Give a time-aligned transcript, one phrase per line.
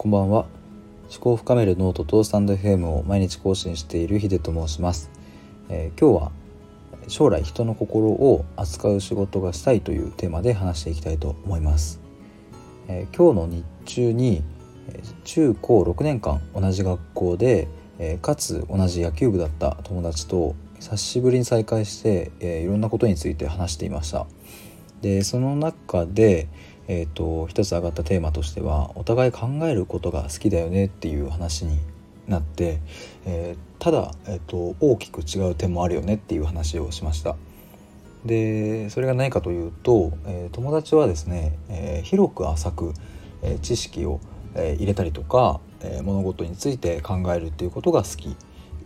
[0.00, 0.46] こんばんは。
[1.10, 5.10] 思考を深めるノートとスタンド FM を毎日更新しているヒデと申します、
[5.68, 6.32] えー、今日は
[7.06, 12.00] 将来人の心を扱う仕事がしたいというテーマで話していきたいと思います、
[12.88, 14.42] えー、今日の日中に
[15.24, 24.26] 中高6年間同じ学校で、えー、かつ同じ野球部だった友達と久しぶりに再会して、えいろんなことについて話していました。
[25.02, 26.48] でその中で、
[26.92, 31.78] えーと、一つ上がったテーマとしてはお互い考えることが好きだよねっていう話に
[32.26, 32.80] なって、
[33.24, 37.36] えー、ただ、えーと、大きく違う点もあるよねっていう話をしました。
[38.26, 42.92] でそれが何かというと、えー、友達はですね、えー、広く浅く、
[43.42, 44.20] え知識を、
[44.56, 48.36] え入れたりとか、え物事について考えるっていうことが好き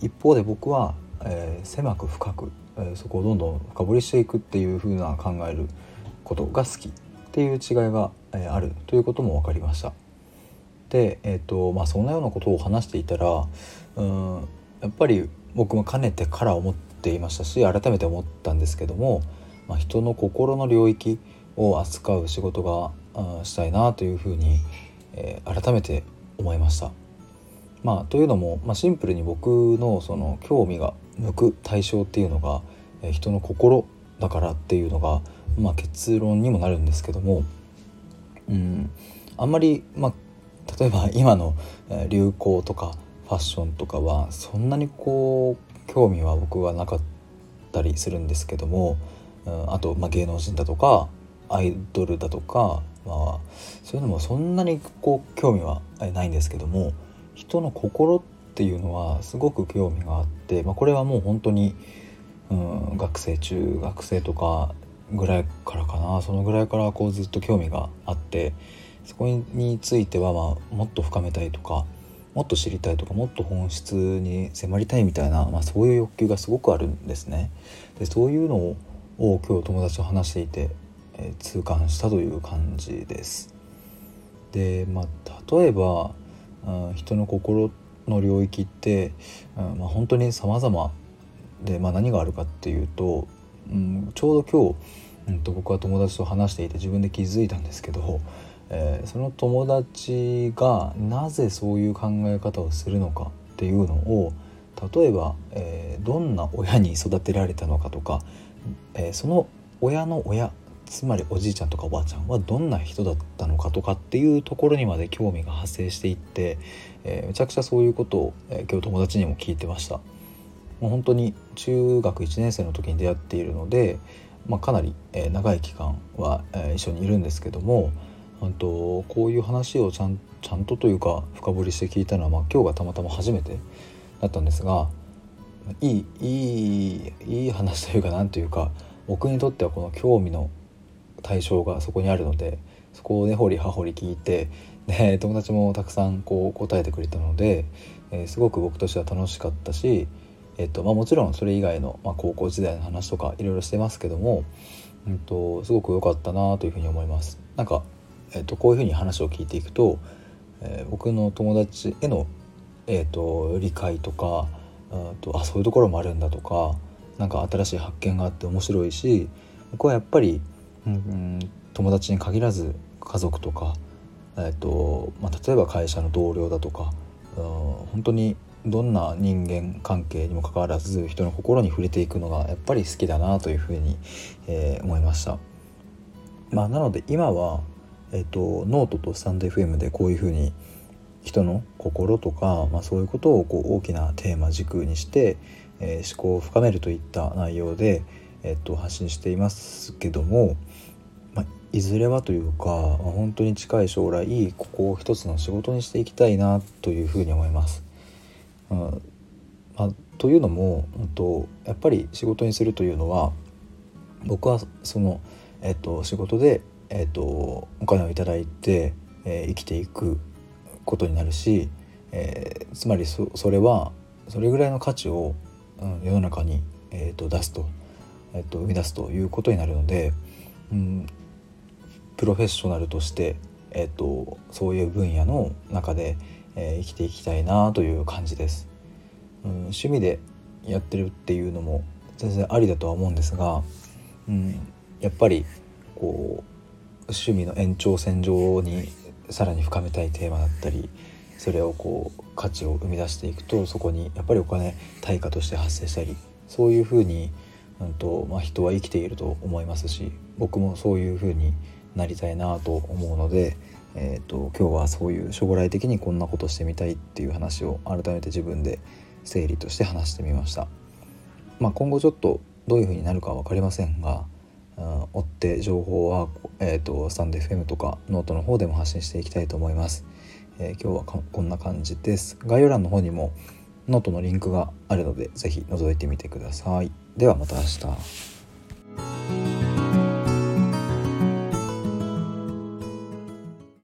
[0.01, 5.69] 一方で僕は、え狭く深く、えそこをどんどん深掘りしていくっていう風な考える
[6.23, 6.93] ことが好き
[7.35, 9.93] っていう違いがあるということも分かりました。
[10.91, 13.49] で、えーとまあ、そんなようなことを話していたら
[13.97, 14.49] うん
[14.81, 19.23] やっぱり僕もかねてから思っていましたし改めて思ったんですけども、
[19.67, 21.19] まあ、人の心の領域
[21.57, 22.93] を扱う仕事が
[23.43, 24.61] したいなというふうに、
[25.15, 26.05] えー、改めて
[26.39, 26.93] 思いました。
[27.83, 32.63] まあ、というのも、まあ、シンプルに僕のその興味が向く対象っていうのが、
[33.03, 33.87] えー、人の心
[34.21, 35.21] だからっていうのが
[35.59, 37.45] まあ、結論にもなるんですけども、
[38.49, 38.91] うん、
[39.37, 40.13] あんまり、まあ、
[40.79, 41.55] 例えば 今の
[42.09, 47.01] 流行とかファッションとかはそんなにこう興味は僕はなかっ
[47.73, 48.97] たりするんですけども、
[49.47, 51.09] うん、あと、まあ、芸能人だとか
[51.49, 53.41] アイドルだとか、まあ、
[53.83, 55.83] そういうのもそんなにこう興味は
[56.13, 56.93] ないんですけども
[57.35, 58.23] 人の心っ
[58.55, 61.75] ていうのはすごく興味があって、まあ、これはもう本当に、
[62.51, 64.75] うん、学生中学生とか
[65.15, 68.53] ぐらいからかなそのぐらいからこうずっと興味があって
[69.05, 71.85] そこについてはまあもっと深めたいとか
[72.35, 77.51] もっと知りたいとかもっと本質に迫りたいみたいな、まあ、そういう欲求がすごくあるんですね。
[77.99, 78.77] でそういうのを
[79.19, 80.71] 今日友達と話していて、
[81.17, 83.55] えー、痛感したという感じです。
[84.51, 86.11] でまあ例えば、
[86.67, 87.71] うん、人の心
[88.09, 89.13] の領域って、
[89.57, 90.91] うんまあ、本当に様々
[91.63, 93.29] で、まあ、何があるかっていうと
[93.71, 94.77] うん、ちょうど今日、
[95.29, 98.21] うん、と僕は友達と話していて自分で気づいたんですけど、
[98.71, 104.33] えー、その友達がなぜそういう考え方をするのかっていうのを
[104.95, 108.21] 例えば、えー、どんな親に育てられたのかとか、
[108.95, 109.47] えー、その
[109.81, 110.53] 親の親
[110.87, 116.59] つまりおじいちゃんとかおばあちゃんはどんな人だったのかとかっていうところにまで興味が発生していって、
[117.05, 120.01] えー、めちゃくちゃそういうことを、えー、今日友達にも聞いてました。
[120.81, 123.99] もう本当に中学1年生の時に出会っているので、
[124.47, 127.93] まあ、かなり、え長い期間は、え一緒にいるんですけども
[128.41, 128.67] 本当
[129.09, 133.59] こういう話をちゃんちゃんとというか深掘りして聞いたのは、まあ、今日がたまたま初めて
[134.21, 134.89] だったんですが
[135.81, 138.71] いいいいいい話というか何というか
[139.07, 140.51] 僕にとってはこの興味の
[141.23, 142.59] 対象がそこにあるので
[142.93, 144.51] そこを根掘り葉掘り聞いて
[144.87, 147.65] で友達もたくさんこう答えてくれたので、
[148.11, 150.07] えー、すごく僕としては楽しかったし
[150.59, 154.45] えっとまあ、もちろんそれ以外の、まあ、高校時代の話とかいろいろしてますけども、
[155.07, 157.39] うんと、すごく良かったなというふうに思います。
[157.57, 157.83] なんか、
[158.33, 159.99] えっと、こういうふうに話を聞いていくと、
[160.61, 162.27] えー、僕の友達への、
[162.87, 164.47] えっと、理解とか
[164.95, 166.77] うんとあそういうところもあるんだとか
[167.19, 169.29] 何か新しい発見があって面白いし
[169.73, 170.41] 僕はやっぱり、
[170.87, 171.41] うん、
[171.73, 173.75] 友達に限らず家族とか、
[174.39, 176.93] えっとまあ、例えば会社の同僚だとか、
[177.37, 183.99] うん、本当にどんな人間関係にもかかわらず人の心に触れていくのがやっぱり好きだなというふうに、
[184.47, 185.39] えー、思いました。
[186.51, 187.61] まあ、なので今は、
[188.13, 190.53] えーと、ノートとスタンド FM でこういうふうに
[191.23, 195.37] 人の心とか、まあ、そういうことをこう大きなテーマ軸にして、
[195.81, 198.03] えー、思考を深めるといった内容で、
[198.43, 200.57] えーと、発信していますけども、
[201.35, 207.85] まあ、いずれはというか、まあ、本当に近い将来ここを一つの仕事にしていきたいなというふうに思います。
[208.75, 209.03] うん。
[209.77, 213.33] まあ、というのも、うんと、やっぱり仕事にするというのは
[214.25, 215.21] 僕はその、
[215.63, 217.23] えっと、仕事で、えっと、
[217.81, 218.95] お金を頂いて、
[219.25, 220.19] えー、生きていく
[220.85, 221.69] ことになるし、
[222.13, 223.93] えー、つまりそそれは
[224.29, 225.35] それぐらいの価値を、
[225.81, 227.69] うん、世の中に、えーと、出すと,、
[228.33, 230.13] えーと、生み出すということになるので、
[230.73, 231.07] うん、
[232.17, 233.37] プロフェッショナルとして、
[233.73, 236.17] えーとそういう分野の中で、
[236.57, 238.69] えー、生きていきたいなという感じです、
[239.45, 240.21] うん、趣味で
[240.67, 241.85] やってるっていうのも
[242.17, 243.63] 全然ありだとは思うんですが、
[244.29, 244.55] うん、
[245.01, 245.45] やっぱり
[245.95, 246.55] こう
[247.09, 248.89] 趣味の延長線上に
[249.31, 250.89] さらに深めたいテーマだったり
[251.39, 256.17] それをこう価値を生み出していくとそこにやっぱりお金対価として発生したり
[256.49, 257.31] そういうふうに、
[257.81, 261.53] うんとまあ、人は生きていると思いますし僕もそういうふうに
[261.95, 263.57] なりたいなと思うので、
[263.95, 268.81] えーと、今日はそういう将来的にこんなことしてみたいっていう話を改めて自分で
[269.23, 270.69] 整理として話してみました。
[271.61, 274.25] まあ、今後ちょっとどういうふうになるかは分かりませんが、
[274.77, 280.05] うん、追って情報は、えーと、スタンド FM とかノートの方でも発信していきたいと思います。
[280.59, 282.37] えー、今日はこんな感じです。
[282.45, 283.33] 概要欄の方にも
[283.89, 286.91] ノートのリンクがあるので是非覗いてみてください。
[287.17, 288.34] ではまた明日。